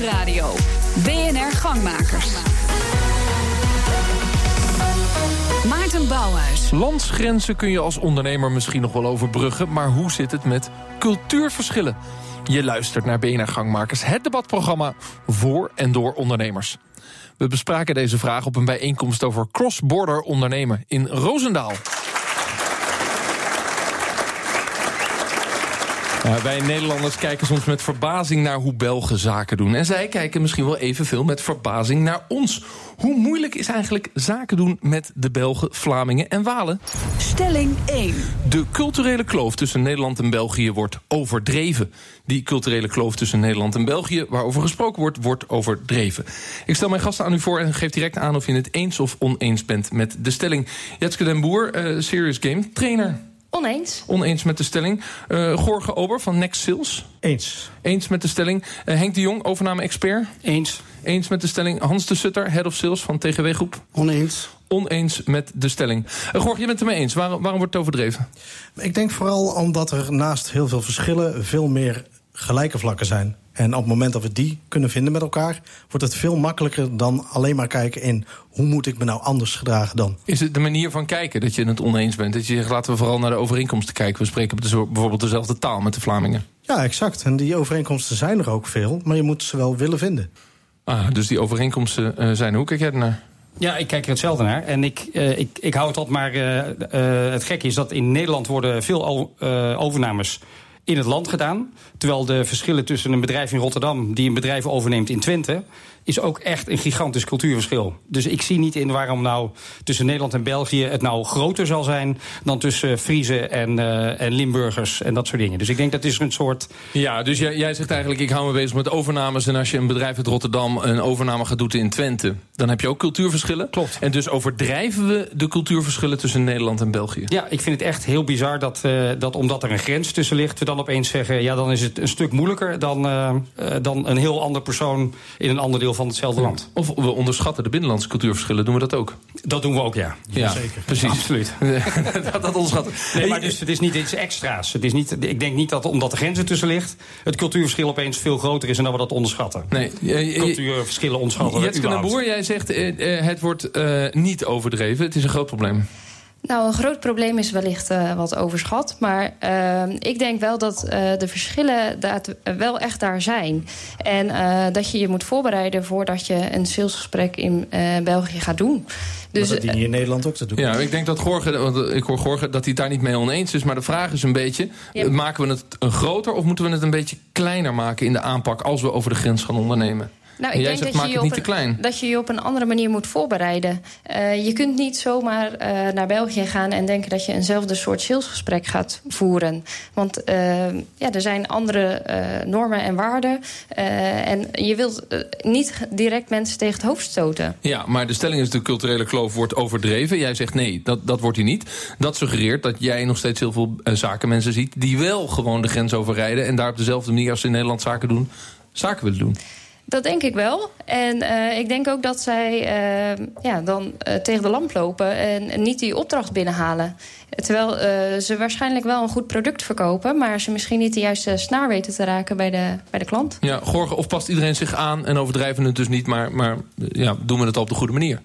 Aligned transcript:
Nieuwsradio. 0.00 0.54
BNR 1.04 1.52
Gangmakers. 1.52 2.32
Maarten 5.68 6.08
Bouwhuis. 6.08 6.70
Landsgrenzen 6.70 7.56
kun 7.56 7.70
je 7.70 7.78
als 7.78 7.98
ondernemer 7.98 8.52
misschien 8.52 8.80
nog 8.80 8.92
wel 8.92 9.06
overbruggen... 9.06 9.72
maar 9.72 9.88
hoe 9.88 10.10
zit 10.12 10.30
het 10.30 10.44
met 10.44 10.70
cultuurverschillen? 10.98 11.96
Je 12.44 12.64
luistert 12.64 13.04
naar 13.04 13.18
BNR 13.18 13.48
Gangmakers, 13.48 14.04
het 14.04 14.24
debatprogramma 14.24 14.94
voor 15.26 15.70
en 15.74 15.92
door 15.92 16.12
ondernemers. 16.12 16.76
We 17.36 17.48
bespraken 17.48 17.94
deze 17.94 18.18
vraag 18.18 18.46
op 18.46 18.56
een 18.56 18.64
bijeenkomst 18.64 19.24
over 19.24 19.46
cross-border 19.50 20.20
ondernemen 20.20 20.84
in 20.88 21.06
Roosendaal. 21.06 21.72
Ja, 26.30 26.42
wij 26.42 26.60
Nederlanders 26.60 27.16
kijken 27.16 27.46
soms 27.46 27.64
met 27.64 27.82
verbazing 27.82 28.42
naar 28.42 28.56
hoe 28.56 28.74
Belgen 28.74 29.18
zaken 29.18 29.56
doen. 29.56 29.74
En 29.74 29.86
zij 29.86 30.08
kijken 30.08 30.40
misschien 30.40 30.64
wel 30.64 30.76
evenveel 30.76 31.24
met 31.24 31.40
verbazing 31.40 32.02
naar 32.02 32.24
ons. 32.28 32.64
Hoe 32.96 33.16
moeilijk 33.16 33.54
is 33.54 33.68
eigenlijk 33.68 34.08
zaken 34.14 34.56
doen 34.56 34.78
met 34.80 35.10
de 35.14 35.30
Belgen, 35.30 35.68
Vlamingen 35.72 36.28
en 36.28 36.42
Walen? 36.42 36.80
Stelling 37.18 37.76
1. 37.86 38.14
De 38.48 38.64
culturele 38.72 39.24
kloof 39.24 39.54
tussen 39.54 39.82
Nederland 39.82 40.18
en 40.18 40.30
België 40.30 40.72
wordt 40.72 40.98
overdreven. 41.08 41.92
Die 42.26 42.42
culturele 42.42 42.88
kloof 42.88 43.16
tussen 43.16 43.40
Nederland 43.40 43.74
en 43.74 43.84
België, 43.84 44.24
waarover 44.28 44.62
gesproken 44.62 45.02
wordt, 45.02 45.22
wordt 45.22 45.48
overdreven. 45.48 46.24
Ik 46.66 46.74
stel 46.74 46.88
mijn 46.88 47.02
gasten 47.02 47.24
aan 47.24 47.32
u 47.32 47.40
voor 47.40 47.58
en 47.58 47.74
geef 47.74 47.90
direct 47.90 48.18
aan 48.18 48.36
of 48.36 48.46
je 48.46 48.52
het 48.52 48.74
eens 48.74 49.00
of 49.00 49.16
oneens 49.18 49.64
bent 49.64 49.92
met 49.92 50.16
de 50.18 50.30
stelling. 50.30 50.66
Jetske 50.98 51.24
den 51.24 51.40
Boer, 51.40 51.94
uh, 51.94 52.00
Serious 52.00 52.38
Game, 52.40 52.72
trainer. 52.72 53.29
Oneens. 53.50 54.02
Oneens 54.06 54.42
met 54.42 54.56
de 54.56 54.62
stelling. 54.62 55.02
Uh, 55.28 55.56
Gorge 55.58 55.96
Ober 55.96 56.20
van 56.20 56.38
Next 56.38 56.60
Sales. 56.60 57.06
Eens. 57.20 57.70
Eens 57.82 58.08
met 58.08 58.22
de 58.22 58.28
stelling. 58.28 58.64
Uh, 58.86 58.96
Henk 58.96 59.14
de 59.14 59.20
Jong, 59.20 59.44
overname-expert. 59.44 60.26
Eens. 60.42 60.82
Eens 61.02 61.28
met 61.28 61.40
de 61.40 61.46
stelling. 61.46 61.80
Hans 61.80 62.06
de 62.06 62.14
Sutter, 62.14 62.52
Head 62.52 62.66
of 62.66 62.74
Sales 62.74 63.02
van 63.02 63.18
TGW 63.18 63.50
Groep. 63.50 63.82
Oneens. 63.92 64.48
Oneens 64.68 65.22
met 65.22 65.50
de 65.54 65.68
stelling. 65.68 66.06
Uh, 66.06 66.40
Gorge, 66.40 66.60
je 66.60 66.66
bent 66.66 66.78
het 66.78 66.88
mee 66.88 66.98
eens. 66.98 67.14
Waarom, 67.14 67.40
waarom 67.42 67.58
wordt 67.58 67.74
het 67.74 67.82
overdreven? 67.82 68.28
Ik 68.76 68.94
denk 68.94 69.10
vooral 69.10 69.46
omdat 69.46 69.90
er 69.90 70.12
naast 70.12 70.50
heel 70.50 70.68
veel 70.68 70.82
verschillen... 70.82 71.44
veel 71.44 71.66
meer 71.66 72.04
gelijke 72.32 72.78
vlakken 72.78 73.06
zijn. 73.06 73.36
En 73.60 73.74
op 73.74 73.80
het 73.80 73.86
moment 73.86 74.12
dat 74.12 74.22
we 74.22 74.32
die 74.32 74.58
kunnen 74.68 74.90
vinden 74.90 75.12
met 75.12 75.22
elkaar, 75.22 75.60
wordt 75.90 76.06
het 76.06 76.14
veel 76.14 76.36
makkelijker 76.36 76.96
dan 76.96 77.26
alleen 77.30 77.56
maar 77.56 77.66
kijken 77.66 78.02
in 78.02 78.24
hoe 78.50 78.64
moet 78.64 78.86
ik 78.86 78.98
me 78.98 79.04
nou 79.04 79.22
anders 79.22 79.56
gedragen 79.56 79.96
dan. 79.96 80.16
Is 80.24 80.40
het 80.40 80.54
de 80.54 80.60
manier 80.60 80.90
van 80.90 81.06
kijken 81.06 81.40
dat 81.40 81.54
je 81.54 81.64
het 81.64 81.80
oneens 81.80 82.16
bent? 82.16 82.32
Dat 82.32 82.46
je 82.46 82.54
zegt 82.54 82.70
laten 82.70 82.92
we 82.92 82.98
vooral 82.98 83.18
naar 83.18 83.30
de 83.30 83.36
overeenkomsten 83.36 83.94
kijken. 83.94 84.22
We 84.22 84.28
spreken 84.28 84.56
bijvoorbeeld 84.56 85.20
dezelfde 85.20 85.58
taal 85.58 85.80
met 85.80 85.94
de 85.94 86.00
Vlamingen. 86.00 86.44
Ja, 86.60 86.82
exact. 86.82 87.22
En 87.22 87.36
die 87.36 87.56
overeenkomsten 87.56 88.16
zijn 88.16 88.38
er 88.38 88.50
ook 88.50 88.66
veel, 88.66 89.00
maar 89.04 89.16
je 89.16 89.22
moet 89.22 89.42
ze 89.42 89.56
wel 89.56 89.76
willen 89.76 89.98
vinden. 89.98 90.30
Ah, 90.84 91.10
dus 91.12 91.26
die 91.26 91.40
overeenkomsten 91.40 92.14
uh, 92.18 92.30
zijn. 92.32 92.54
Hoe 92.54 92.64
kijk 92.64 92.80
jij 92.80 92.90
ernaar? 92.90 93.22
Ja, 93.58 93.76
ik 93.76 93.86
kijk 93.86 94.04
er 94.04 94.10
hetzelfde 94.10 94.44
naar. 94.44 94.64
En 94.64 94.84
ik, 94.84 95.06
uh, 95.12 95.38
ik, 95.38 95.58
ik 95.60 95.74
hou 95.74 95.88
het 95.88 95.96
op, 95.96 96.08
maar 96.08 96.34
uh, 96.34 96.56
uh, 96.56 97.32
het 97.32 97.44
gekke 97.44 97.66
is 97.66 97.74
dat 97.74 97.92
in 97.92 98.12
Nederland 98.12 98.46
worden 98.46 98.82
veel 98.82 99.30
overnames 99.76 100.40
in 100.84 100.96
het 100.96 101.06
land 101.06 101.28
gedaan. 101.28 101.72
Terwijl 101.98 102.24
de 102.24 102.44
verschillen 102.44 102.84
tussen 102.84 103.12
een 103.12 103.20
bedrijf 103.20 103.52
in 103.52 103.58
Rotterdam... 103.58 104.14
die 104.14 104.28
een 104.28 104.34
bedrijf 104.34 104.66
overneemt 104.66 105.10
in 105.10 105.20
Twente 105.20 105.64
is 106.04 106.20
ook 106.20 106.38
echt 106.38 106.68
een 106.68 106.78
gigantisch 106.78 107.24
cultuurverschil. 107.24 107.94
Dus 108.06 108.26
ik 108.26 108.42
zie 108.42 108.58
niet 108.58 108.76
in 108.76 108.90
waarom 108.90 109.22
nou 109.22 109.50
tussen 109.84 110.06
Nederland 110.06 110.34
en 110.34 110.42
België 110.42 110.84
het 110.84 111.02
nou 111.02 111.24
groter 111.24 111.66
zal 111.66 111.82
zijn 111.82 112.18
dan 112.44 112.58
tussen 112.58 112.98
Friese 112.98 113.38
en, 113.38 113.78
uh, 113.78 114.20
en 114.20 114.32
Limburgers 114.32 115.02
en 115.02 115.14
dat 115.14 115.26
soort 115.26 115.40
dingen. 115.40 115.58
Dus 115.58 115.68
ik 115.68 115.76
denk 115.76 115.92
dat 115.92 116.04
is 116.04 116.18
een 116.18 116.32
soort. 116.32 116.68
Ja, 116.92 117.22
dus 117.22 117.38
jij, 117.38 117.56
jij 117.56 117.74
zegt 117.74 117.90
eigenlijk: 117.90 118.20
ik 118.20 118.30
hou 118.30 118.46
me 118.46 118.52
bezig 118.52 118.76
met 118.76 118.90
overnames. 118.90 119.46
En 119.46 119.56
als 119.56 119.70
je 119.70 119.76
een 119.76 119.86
bedrijf 119.86 120.16
uit 120.16 120.26
Rotterdam 120.26 120.78
een 120.78 121.00
overname 121.00 121.44
gaat 121.44 121.58
doen 121.58 121.68
in 121.70 121.90
Twente, 121.90 122.34
dan 122.54 122.68
heb 122.68 122.80
je 122.80 122.88
ook 122.88 122.98
cultuurverschillen. 122.98 123.70
Klopt. 123.70 123.98
En 124.00 124.10
dus 124.10 124.28
overdrijven 124.28 125.08
we 125.08 125.28
de 125.34 125.48
cultuurverschillen 125.48 126.18
tussen 126.18 126.44
Nederland 126.44 126.80
en 126.80 126.90
België. 126.90 127.22
Ja, 127.26 127.46
ik 127.48 127.60
vind 127.60 127.80
het 127.80 127.88
echt 127.88 128.04
heel 128.04 128.24
bizar 128.24 128.58
dat, 128.58 128.82
uh, 128.86 129.10
dat 129.18 129.36
omdat 129.36 129.62
er 129.62 129.70
een 129.70 129.78
grens 129.78 130.12
tussen 130.12 130.36
ligt, 130.36 130.58
dan 130.70 130.80
opeens 130.80 131.08
zeggen: 131.08 131.42
ja, 131.42 131.54
dan 131.54 131.72
is 131.72 131.80
het 131.80 131.98
een 131.98 132.08
stuk 132.08 132.32
moeilijker 132.32 132.78
dan, 132.78 133.06
uh, 133.06 133.34
dan 133.82 134.08
een 134.08 134.16
heel 134.16 134.42
ander 134.42 134.62
persoon 134.62 135.14
in 135.38 135.50
een 135.50 135.58
ander 135.58 135.80
deel 135.80 135.94
van 135.94 136.06
hetzelfde 136.06 136.40
land. 136.40 136.70
Of 136.74 136.86
we 136.86 137.10
onderschatten 137.10 137.64
de 137.64 137.70
binnenlandse 137.70 138.08
cultuurverschillen. 138.08 138.64
Doen 138.64 138.74
we 138.74 138.80
dat 138.80 138.94
ook? 138.94 139.16
Dat 139.42 139.62
doen 139.62 139.74
we 139.74 139.80
ook, 139.80 139.94
ja. 139.94 140.16
Ja, 140.30 140.50
zeker. 140.50 140.82
Precies. 140.84 141.10
Absoluut. 141.10 141.52
dat, 142.32 142.42
dat 142.42 142.54
onderschatten. 142.54 142.92
Nee, 143.14 143.26
maar 143.26 143.40
dus 143.40 143.60
het 143.60 143.68
is 143.68 143.80
niet 143.80 143.94
iets 143.94 144.14
extra's. 144.14 144.72
Het 144.72 144.84
is 144.84 144.92
niet, 144.92 145.16
ik 145.20 145.40
denk 145.40 145.54
niet 145.54 145.68
dat 145.68 145.84
omdat 145.84 146.10
de 146.10 146.16
grenzen 146.16 146.46
tussen 146.46 146.68
ligt... 146.68 146.96
het 147.24 147.36
cultuurverschil 147.36 147.88
opeens 147.88 148.18
veel 148.18 148.38
groter 148.38 148.68
is 148.68 148.78
en 148.78 148.84
dat 148.84 148.92
we 148.92 148.98
dat 148.98 149.12
onderschatten. 149.12 149.64
Nee. 149.68 149.90
Cultuurverschillen 150.32 151.16
onderschatten. 151.16 151.60
Jetske 151.60 151.98
Boer, 152.00 152.24
jij 152.24 152.42
zegt 152.42 152.70
uh, 152.70 153.20
het 153.20 153.40
wordt 153.40 153.68
uh, 153.76 154.04
niet 154.10 154.44
overdreven. 154.44 155.04
Het 155.04 155.14
is 155.14 155.22
een 155.22 155.28
groot 155.28 155.46
probleem. 155.46 155.86
Nou, 156.42 156.66
een 156.66 156.72
groot 156.72 157.00
probleem 157.00 157.38
is 157.38 157.50
wellicht 157.50 157.90
uh, 157.90 158.14
wat 158.14 158.36
overschat. 158.36 158.96
Maar 158.98 159.32
uh, 159.44 159.94
ik 159.98 160.18
denk 160.18 160.40
wel 160.40 160.58
dat 160.58 160.84
uh, 160.84 160.90
de 161.18 161.28
verschillen 161.28 162.00
dat 162.00 162.34
wel 162.42 162.78
echt 162.78 163.00
daar 163.00 163.22
zijn. 163.22 163.66
En 163.96 164.28
dat 164.72 164.90
je 164.90 164.98
je 164.98 165.08
moet 165.08 165.24
voorbereiden 165.24 165.84
voordat 165.84 166.26
je 166.26 166.54
een 166.54 166.66
salesgesprek 166.66 167.36
in 167.36 167.68
België 168.04 168.40
gaat 168.40 168.58
doen. 168.58 168.86
Dus, 169.30 169.48
maar 169.48 169.60
dat 169.60 169.66
dien 169.66 169.78
je 169.78 169.84
in 169.84 169.90
Nederland 169.90 170.26
ook 170.26 170.34
te 170.34 170.46
doen. 170.46 170.58
Ja, 170.58 170.76
ik 170.76 170.90
denk 170.90 171.06
dat 171.06 171.18
Gorge, 171.18 171.58
want 171.58 171.92
ik 171.92 172.02
hoor 172.02 172.18
Gorge 172.18 172.50
dat 172.50 172.64
hij 172.64 172.72
het 172.72 172.76
daar 172.76 172.88
niet 172.88 173.02
mee 173.02 173.18
oneens 173.18 173.54
is. 173.54 173.64
Maar 173.64 173.74
de 173.74 173.82
vraag 173.82 174.12
is 174.12 174.22
een 174.22 174.32
beetje, 174.32 174.68
ja. 174.92 175.10
maken 175.10 175.44
we 175.44 175.50
het 175.50 175.64
een 175.78 175.92
groter... 175.92 176.32
of 176.32 176.44
moeten 176.44 176.64
we 176.64 176.70
het 176.70 176.82
een 176.82 176.90
beetje 176.90 177.16
kleiner 177.32 177.74
maken 177.74 178.06
in 178.06 178.12
de 178.12 178.20
aanpak... 178.20 178.60
als 178.60 178.82
we 178.82 178.92
over 178.92 179.10
de 179.10 179.16
grens 179.16 179.44
gaan 179.44 179.56
ondernemen? 179.56 180.10
Nou, 180.40 180.52
ik 180.54 180.60
jij 180.60 180.68
denk 180.68 180.78
zegt, 180.78 180.92
dat, 180.92 180.92
je 180.92 180.98
maak 180.98 181.06
het 181.06 181.16
je 181.16 181.22
niet 181.22 181.34
te 181.34 181.40
klein. 181.40 181.68
Een, 181.68 181.76
dat 181.80 181.98
je 181.98 182.06
je 182.06 182.18
op 182.18 182.28
een 182.28 182.40
andere 182.40 182.66
manier 182.66 182.90
moet 182.90 183.06
voorbereiden. 183.06 183.82
Uh, 184.10 184.46
je 184.46 184.52
kunt 184.52 184.76
niet 184.76 184.96
zomaar 184.96 185.50
uh, 185.52 185.92
naar 185.92 186.06
België 186.06 186.46
gaan 186.46 186.70
en 186.70 186.86
denken 186.86 187.10
dat 187.10 187.24
je 187.24 187.32
eenzelfde 187.32 187.74
soort 187.74 188.00
salesgesprek 188.00 188.66
gaat 188.66 189.02
voeren. 189.08 189.64
Want 189.92 190.28
uh, 190.28 190.34
ja, 190.94 191.12
er 191.12 191.20
zijn 191.20 191.46
andere 191.46 192.02
normen 192.46 192.82
en 192.82 192.94
waarden. 192.94 193.40
en 194.24 194.48
je 194.52 194.74
wilt 194.76 195.06
niet 195.40 195.86
direct 195.90 196.30
mensen 196.30 196.58
tegen 196.58 196.74
het 196.74 196.82
hoofd 196.82 197.04
stoten. 197.04 197.56
Ja, 197.60 197.84
maar 197.86 198.06
de 198.06 198.12
stelling 198.12 198.40
is 198.40 198.50
de 198.50 198.62
culturele 198.62 199.04
kloof 199.04 199.34
wordt 199.34 199.56
overdreven. 199.56 200.18
Jij 200.18 200.34
zegt 200.34 200.54
nee, 200.54 200.80
dat, 200.84 201.06
dat 201.06 201.20
wordt 201.20 201.36
hij 201.36 201.46
niet. 201.46 201.94
Dat 201.98 202.16
suggereert 202.16 202.62
dat 202.62 202.76
jij 202.78 203.04
nog 203.04 203.16
steeds 203.16 203.40
heel 203.40 203.52
veel 203.52 203.76
zakenmensen 203.84 204.52
ziet... 204.52 204.72
die 204.76 204.98
wel 204.98 205.26
gewoon 205.26 205.62
de 205.62 205.68
grens 205.68 205.94
overrijden... 205.94 206.46
en 206.46 206.54
daar 206.54 206.70
op 206.70 206.76
dezelfde 206.76 207.12
manier 207.12 207.30
als 207.30 207.40
ze 207.40 207.46
in 207.46 207.52
Nederland 207.52 207.82
zaken 207.82 208.08
doen, 208.08 208.28
zaken 208.72 209.04
willen 209.04 209.18
doen. 209.18 209.36
Dat 209.90 210.02
denk 210.02 210.22
ik 210.22 210.34
wel. 210.34 210.70
En 210.84 211.16
uh, 211.16 211.58
ik 211.58 211.68
denk 211.68 211.88
ook 211.88 212.02
dat 212.02 212.20
zij 212.20 212.60
uh, 212.60 213.26
ja, 213.42 213.60
dan 213.60 213.82
uh, 213.82 214.14
tegen 214.14 214.42
de 214.42 214.48
lamp 214.48 214.74
lopen 214.74 215.16
en 215.16 215.62
niet 215.62 215.78
die 215.78 215.96
opdracht 215.96 216.32
binnenhalen. 216.32 216.96
Terwijl 217.30 217.70
ze 218.20 218.36
waarschijnlijk 218.36 218.84
wel 218.84 219.02
een 219.02 219.08
goed 219.08 219.26
product 219.26 219.62
verkopen, 219.62 220.18
maar 220.18 220.40
ze 220.40 220.50
misschien 220.50 220.78
niet 220.78 220.94
de 220.94 221.00
juiste 221.00 221.36
snaar 221.36 221.68
weten 221.68 221.94
te 221.94 222.04
raken 222.04 222.36
bij 222.36 222.50
de, 222.50 222.76
bij 222.90 222.98
de 222.98 223.04
klant. 223.04 223.38
Ja, 223.40 223.60
Gorge, 223.62 223.96
of 223.96 224.06
past 224.06 224.28
iedereen 224.28 224.56
zich 224.56 224.74
aan 224.74 225.06
en 225.06 225.16
overdrijven 225.16 225.64
het 225.64 225.76
dus 225.76 225.88
niet, 225.88 226.06
maar, 226.06 226.32
maar 226.32 226.56
ja, 226.74 227.16
doen 227.22 227.40
we 227.40 227.46
het 227.46 227.56
op 227.56 227.68
de 227.68 227.74
goede 227.74 227.92
manier? 227.92 228.20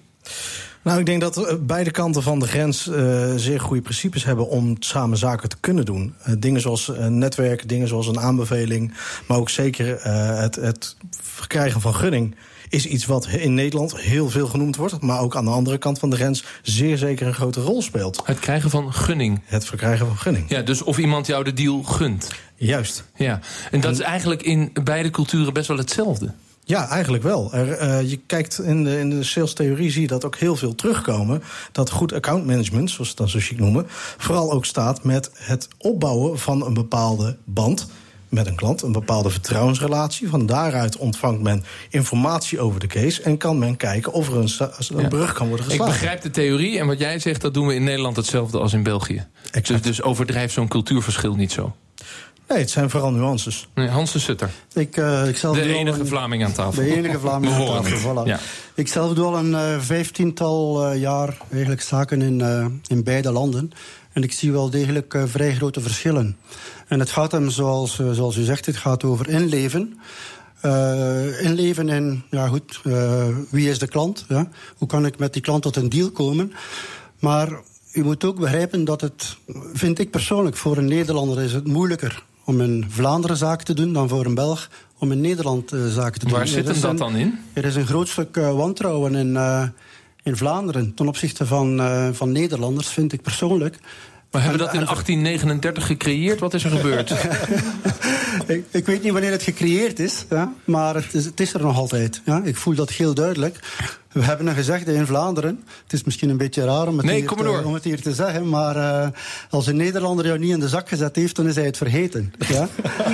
Nou, 0.86 0.98
ik 0.98 1.06
denk 1.06 1.20
dat 1.20 1.58
beide 1.66 1.90
kanten 1.90 2.22
van 2.22 2.38
de 2.38 2.46
grens 2.46 2.86
uh, 2.86 3.32
zeer 3.36 3.60
goede 3.60 3.82
principes 3.82 4.24
hebben 4.24 4.48
om 4.48 4.76
samen 4.78 5.18
zaken 5.18 5.48
te 5.48 5.56
kunnen 5.60 5.84
doen. 5.84 6.14
Uh, 6.28 6.34
dingen 6.38 6.60
zoals 6.60 6.88
een 6.88 7.18
netwerk, 7.18 7.68
dingen 7.68 7.88
zoals 7.88 8.06
een 8.06 8.20
aanbeveling, 8.20 8.94
maar 9.26 9.38
ook 9.38 9.48
zeker 9.48 9.86
uh, 9.86 10.38
het, 10.38 10.54
het 10.54 10.96
verkrijgen 11.20 11.80
van 11.80 11.94
gunning 11.94 12.34
is 12.68 12.86
iets 12.86 13.06
wat 13.06 13.26
in 13.26 13.54
Nederland 13.54 14.00
heel 14.00 14.30
veel 14.30 14.46
genoemd 14.46 14.76
wordt, 14.76 15.00
maar 15.00 15.20
ook 15.20 15.36
aan 15.36 15.44
de 15.44 15.50
andere 15.50 15.78
kant 15.78 15.98
van 15.98 16.10
de 16.10 16.16
grens 16.16 16.44
zeer 16.62 16.98
zeker 16.98 17.26
een 17.26 17.34
grote 17.34 17.60
rol 17.60 17.82
speelt. 17.82 18.20
Het 18.24 18.38
krijgen 18.38 18.70
van 18.70 18.92
gunning. 18.92 19.40
Het 19.44 19.64
verkrijgen 19.64 20.06
van 20.06 20.16
gunning. 20.16 20.48
Ja, 20.48 20.62
dus 20.62 20.82
of 20.82 20.98
iemand 20.98 21.26
jou 21.26 21.44
de 21.44 21.52
deal 21.52 21.82
gunt. 21.82 22.30
Juist. 22.54 23.04
Ja, 23.16 23.40
en 23.70 23.80
dat 23.80 23.92
is 23.92 24.00
eigenlijk 24.00 24.42
in 24.42 24.70
beide 24.84 25.10
culturen 25.10 25.52
best 25.52 25.68
wel 25.68 25.78
hetzelfde. 25.78 26.34
Ja, 26.68 26.88
eigenlijk 26.88 27.22
wel. 27.22 27.52
Er, 27.52 27.82
uh, 27.82 28.10
je 28.10 28.16
kijkt 28.26 28.58
in 28.58 28.84
de, 28.84 28.98
in 28.98 29.10
de 29.10 29.22
salestheorie 29.22 29.90
zie 29.90 30.00
je 30.00 30.06
dat 30.06 30.24
ook 30.24 30.36
heel 30.36 30.56
veel 30.56 30.74
terugkomen. 30.74 31.42
Dat 31.72 31.90
goed 31.90 32.12
account 32.12 32.46
management, 32.46 32.90
zoals 32.90 33.08
het 33.08 33.16
dan 33.16 33.28
zo 33.28 33.38
chic 33.40 33.58
noemen, 33.58 33.86
vooral 34.16 34.52
ook 34.52 34.64
staat 34.64 35.04
met 35.04 35.30
het 35.34 35.68
opbouwen 35.78 36.38
van 36.38 36.66
een 36.66 36.74
bepaalde 36.74 37.36
band 37.44 37.86
met 38.28 38.46
een 38.46 38.54
klant, 38.54 38.82
een 38.82 38.92
bepaalde 38.92 39.30
vertrouwensrelatie. 39.30 40.28
Van 40.28 40.46
daaruit 40.46 40.96
ontvangt 40.96 41.42
men 41.42 41.64
informatie 41.88 42.60
over 42.60 42.80
de 42.80 42.86
case 42.86 43.22
en 43.22 43.36
kan 43.36 43.58
men 43.58 43.76
kijken 43.76 44.12
of 44.12 44.28
er 44.28 44.36
een, 44.36 44.50
een 44.88 45.02
ja. 45.02 45.08
brug 45.08 45.32
kan 45.32 45.48
worden 45.48 45.66
geslagen. 45.66 45.94
Ik 45.94 46.00
begrijp 46.00 46.22
de 46.22 46.30
theorie 46.30 46.78
en 46.78 46.86
wat 46.86 46.98
jij 46.98 47.18
zegt, 47.18 47.40
dat 47.40 47.54
doen 47.54 47.66
we 47.66 47.74
in 47.74 47.84
Nederland 47.84 48.16
hetzelfde 48.16 48.58
als 48.58 48.72
in 48.72 48.82
België. 48.82 49.26
Dus, 49.62 49.82
dus 49.82 50.02
overdrijf 50.02 50.52
zo'n 50.52 50.68
cultuurverschil 50.68 51.34
niet 51.34 51.52
zo. 51.52 51.74
Nee, 52.48 52.58
het 52.58 52.70
zijn 52.70 52.90
vooral 52.90 53.10
nuances. 53.10 53.68
Nee, 53.74 53.88
Hans 53.88 54.12
de 54.12 54.18
Sutter. 54.18 54.50
Ik, 54.72 54.96
uh, 54.96 55.28
ik 55.28 55.40
de 55.40 55.62
enige 55.62 56.00
een, 56.00 56.06
Vlaming 56.06 56.44
aan 56.44 56.52
tafel. 56.52 56.82
De 56.82 56.96
enige 56.96 57.18
Vlaming 57.18 57.52
aan 57.52 57.66
tafel, 57.66 57.98
voilà. 57.98 58.26
Ja. 58.26 58.38
Ik 58.74 58.88
zelf 58.88 59.14
doe 59.14 59.26
al 59.26 59.36
een 59.36 59.50
uh, 59.50 59.80
vijftiental 59.80 60.92
uh, 60.92 61.00
jaar 61.00 61.36
eigenlijk 61.50 61.82
zaken 61.82 62.22
in, 62.22 62.38
uh, 62.38 62.66
in 62.86 63.04
beide 63.04 63.30
landen. 63.32 63.72
En 64.12 64.22
ik 64.22 64.32
zie 64.32 64.52
wel 64.52 64.70
degelijk 64.70 65.18
vrij 65.24 65.54
grote 65.54 65.80
verschillen. 65.80 66.36
En 66.88 67.00
het 67.00 67.10
gaat 67.10 67.32
hem, 67.32 67.50
zoals, 67.50 68.00
zoals 68.12 68.36
u 68.36 68.42
zegt, 68.42 68.66
het 68.66 68.76
gaat 68.76 69.04
over 69.04 69.28
inleven. 69.28 69.98
uh, 70.62 71.42
inleven 71.44 71.88
in, 71.88 72.22
ja 72.30 72.46
goed, 72.46 72.80
uh, 72.84 73.26
wie 73.50 73.70
is 73.70 73.78
de 73.78 73.86
klant? 73.88 74.24
Ja? 74.28 74.48
Hoe 74.76 74.88
kan 74.88 75.06
ik 75.06 75.18
met 75.18 75.32
die 75.32 75.42
klant 75.42 75.62
tot 75.62 75.76
een 75.76 75.88
deal 75.88 76.10
komen? 76.10 76.52
Maar 77.18 77.48
u 77.92 78.04
moet 78.04 78.24
ook 78.24 78.38
begrijpen 78.40 78.84
dat 78.84 79.00
het, 79.00 79.36
vind 79.72 79.98
ik 79.98 80.10
persoonlijk, 80.10 80.56
voor 80.56 80.76
een 80.76 80.88
Nederlander 80.88 81.42
is 81.42 81.52
het 81.52 81.66
moeilijker 81.66 82.22
om 82.46 82.60
in 82.60 82.84
Vlaanderen 82.88 83.36
zaken 83.36 83.64
te 83.64 83.74
doen 83.74 83.92
dan 83.92 84.08
voor 84.08 84.26
een 84.26 84.34
Belg 84.34 84.70
om 84.98 85.12
in 85.12 85.20
Nederland 85.20 85.72
uh, 85.72 85.86
zaken 85.86 86.20
te 86.20 86.26
doen. 86.26 86.36
Waar 86.36 86.46
zit 86.46 86.68
hem 86.68 86.80
dat 86.80 86.98
dan 86.98 87.16
in? 87.16 87.38
Er 87.52 87.64
is 87.64 87.76
een 87.76 87.86
groot 87.86 88.08
stuk 88.08 88.36
wantrouwen 88.36 89.14
in, 89.14 89.36
in 90.22 90.36
Vlaanderen 90.36 90.94
ten 90.94 91.08
opzichte 91.08 91.46
van, 91.46 91.80
van 92.12 92.32
Nederlanders, 92.32 92.88
vind 92.88 93.12
ik 93.12 93.22
persoonlijk. 93.22 93.78
Maar 94.30 94.42
hebben 94.42 94.60
we 94.60 94.66
dat 94.66 94.74
in 94.74 94.84
1839 94.84 95.86
gecreëerd? 95.86 96.40
Wat 96.40 96.54
is 96.54 96.64
er 96.64 96.70
gebeurd? 96.70 97.10
ik, 98.46 98.64
ik, 98.70 98.86
weet 98.86 99.02
niet 99.02 99.12
wanneer 99.12 99.30
het 99.30 99.42
gecreëerd 99.42 99.98
is, 99.98 100.24
ja, 100.30 100.52
maar 100.64 100.94
het 100.94 101.14
is, 101.14 101.24
het 101.24 101.40
is, 101.40 101.54
er 101.54 101.60
nog 101.60 101.76
altijd. 101.76 102.22
Ja. 102.24 102.40
Ik 102.44 102.56
voel 102.56 102.74
dat 102.74 102.90
heel 102.90 103.14
duidelijk. 103.14 103.58
We 104.12 104.22
hebben 104.22 104.46
een 104.46 104.54
gezegde 104.54 104.92
in 104.94 105.06
Vlaanderen. 105.06 105.64
Het 105.82 105.92
is 105.92 106.04
misschien 106.04 106.30
een 106.30 106.36
beetje 106.36 106.64
raar 106.64 106.88
om 106.88 106.96
het, 106.96 107.06
nee, 107.06 107.20
hier, 107.20 107.28
te, 107.28 107.62
om 107.64 107.74
het 107.74 107.84
hier, 107.84 108.00
te, 108.00 108.14
zeggen, 108.14 108.48
maar 108.48 108.76
uh, 108.76 109.08
als 109.50 109.66
een 109.66 109.76
Nederlander 109.76 110.26
jou 110.26 110.38
niet 110.38 110.50
in 110.50 110.60
de 110.60 110.68
zak 110.68 110.88
gezet 110.88 111.16
heeft, 111.16 111.36
dan 111.36 111.48
is 111.48 111.54
hij 111.54 111.64
het 111.64 111.76
vergeten. 111.76 112.32
Ja? 112.48 112.68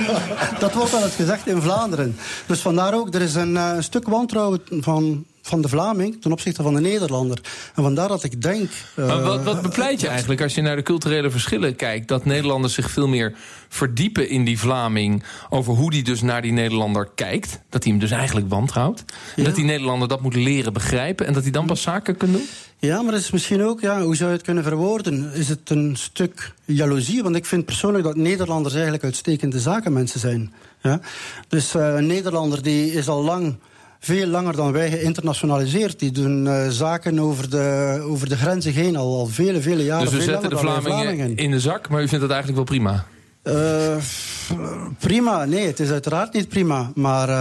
dat 0.59 0.73
wordt 0.73 0.91
dan 0.91 1.01
het 1.01 1.13
gezegd 1.13 1.47
in 1.47 1.61
Vlaanderen. 1.61 2.15
Dus 2.45 2.59
vandaar 2.59 2.93
ook, 2.93 3.13
er 3.13 3.21
is 3.21 3.35
een 3.35 3.53
uh, 3.53 3.75
stuk 3.79 4.07
wantrouwen 4.07 4.61
van 4.69 5.25
van 5.45 5.61
de 5.61 5.67
Vlaming 5.67 6.21
ten 6.21 6.31
opzichte 6.31 6.63
van 6.63 6.73
de 6.73 6.81
Nederlander. 6.81 7.39
En 7.75 7.83
vandaar 7.83 8.07
dat 8.07 8.23
ik 8.23 8.41
denk. 8.41 8.69
Uh, 8.95 9.07
maar 9.07 9.21
wat, 9.21 9.43
wat 9.43 9.61
bepleit 9.61 10.01
je 10.01 10.07
eigenlijk 10.07 10.41
als 10.41 10.55
je 10.55 10.61
naar 10.61 10.75
de 10.75 10.83
culturele 10.83 11.29
verschillen 11.29 11.75
kijkt? 11.75 12.07
Dat 12.07 12.25
Nederlanders 12.25 12.73
zich 12.73 12.91
veel 12.91 13.07
meer 13.07 13.33
verdiepen 13.69 14.29
in 14.29 14.45
die 14.45 14.59
Vlaming. 14.59 15.23
over 15.49 15.73
hoe 15.73 15.91
die 15.91 16.03
dus 16.03 16.21
naar 16.21 16.41
die 16.41 16.51
Nederlander 16.51 17.09
kijkt. 17.15 17.59
Dat 17.69 17.83
hij 17.83 17.91
hem 17.91 18.01
dus 18.01 18.11
eigenlijk 18.11 18.49
wantrouwt. 18.49 19.03
En 19.35 19.43
dat 19.43 19.55
die 19.55 19.65
Nederlander 19.65 20.07
dat 20.07 20.21
moet 20.21 20.35
leren 20.35 20.73
begrijpen. 20.73 21.25
en 21.25 21.33
dat 21.33 21.43
hij 21.43 21.51
dan 21.51 21.65
pas 21.65 21.81
zaken 21.81 22.17
kan 22.17 22.31
doen? 22.31 22.47
Ja, 22.79 23.01
maar 23.01 23.13
het 23.13 23.21
is 23.21 23.31
misschien 23.31 23.63
ook, 23.63 23.81
ja, 23.81 24.01
hoe 24.01 24.15
zou 24.15 24.29
je 24.29 24.35
het 24.35 24.45
kunnen 24.45 24.63
verwoorden? 24.63 25.31
Is 25.33 25.49
het 25.49 25.69
een 25.69 25.95
stuk 25.95 26.53
jaloezie? 26.65 27.23
Want 27.23 27.35
ik 27.35 27.45
vind 27.45 27.65
persoonlijk 27.65 28.03
dat 28.03 28.15
Nederlanders 28.15 28.73
eigenlijk 28.73 29.03
uitstekende 29.03 29.59
zakenmensen 29.59 30.19
zijn. 30.19 30.53
Ja? 30.81 30.99
Dus 31.47 31.75
uh, 31.75 31.95
een 31.95 32.05
Nederlander 32.05 32.63
die 32.63 32.91
is 32.93 33.07
al 33.07 33.23
lang 33.23 33.55
veel 34.05 34.27
langer 34.27 34.55
dan 34.55 34.71
wij 34.71 34.89
geïnternationaliseerd. 34.89 35.99
Die 35.99 36.11
doen 36.11 36.45
uh, 36.45 36.67
zaken 36.69 37.19
over 37.19 37.49
de, 37.49 37.99
over 38.07 38.29
de 38.29 38.37
grenzen 38.37 38.73
heen 38.73 38.95
al, 38.95 39.17
al 39.17 39.25
vele, 39.25 39.61
vele 39.61 39.83
jaren. 39.83 40.05
Dus 40.05 40.13
we 40.13 40.21
zetten 40.21 40.49
de 40.49 40.57
Vlamingen, 40.57 40.91
Vlamingen, 40.91 41.35
in 41.35 41.51
de 41.51 41.59
zak, 41.59 41.89
maar 41.89 42.01
u 42.01 42.07
vindt 42.07 42.27
dat 42.27 42.33
eigenlijk 42.33 42.55
wel 42.69 42.77
prima? 42.77 43.05
Uh, 43.43 43.95
prima, 44.99 45.45
nee, 45.45 45.67
het 45.67 45.79
is 45.79 45.89
uiteraard 45.89 46.33
niet 46.33 46.49
prima. 46.49 46.91
Maar, 46.95 47.29
uh, 47.29 47.35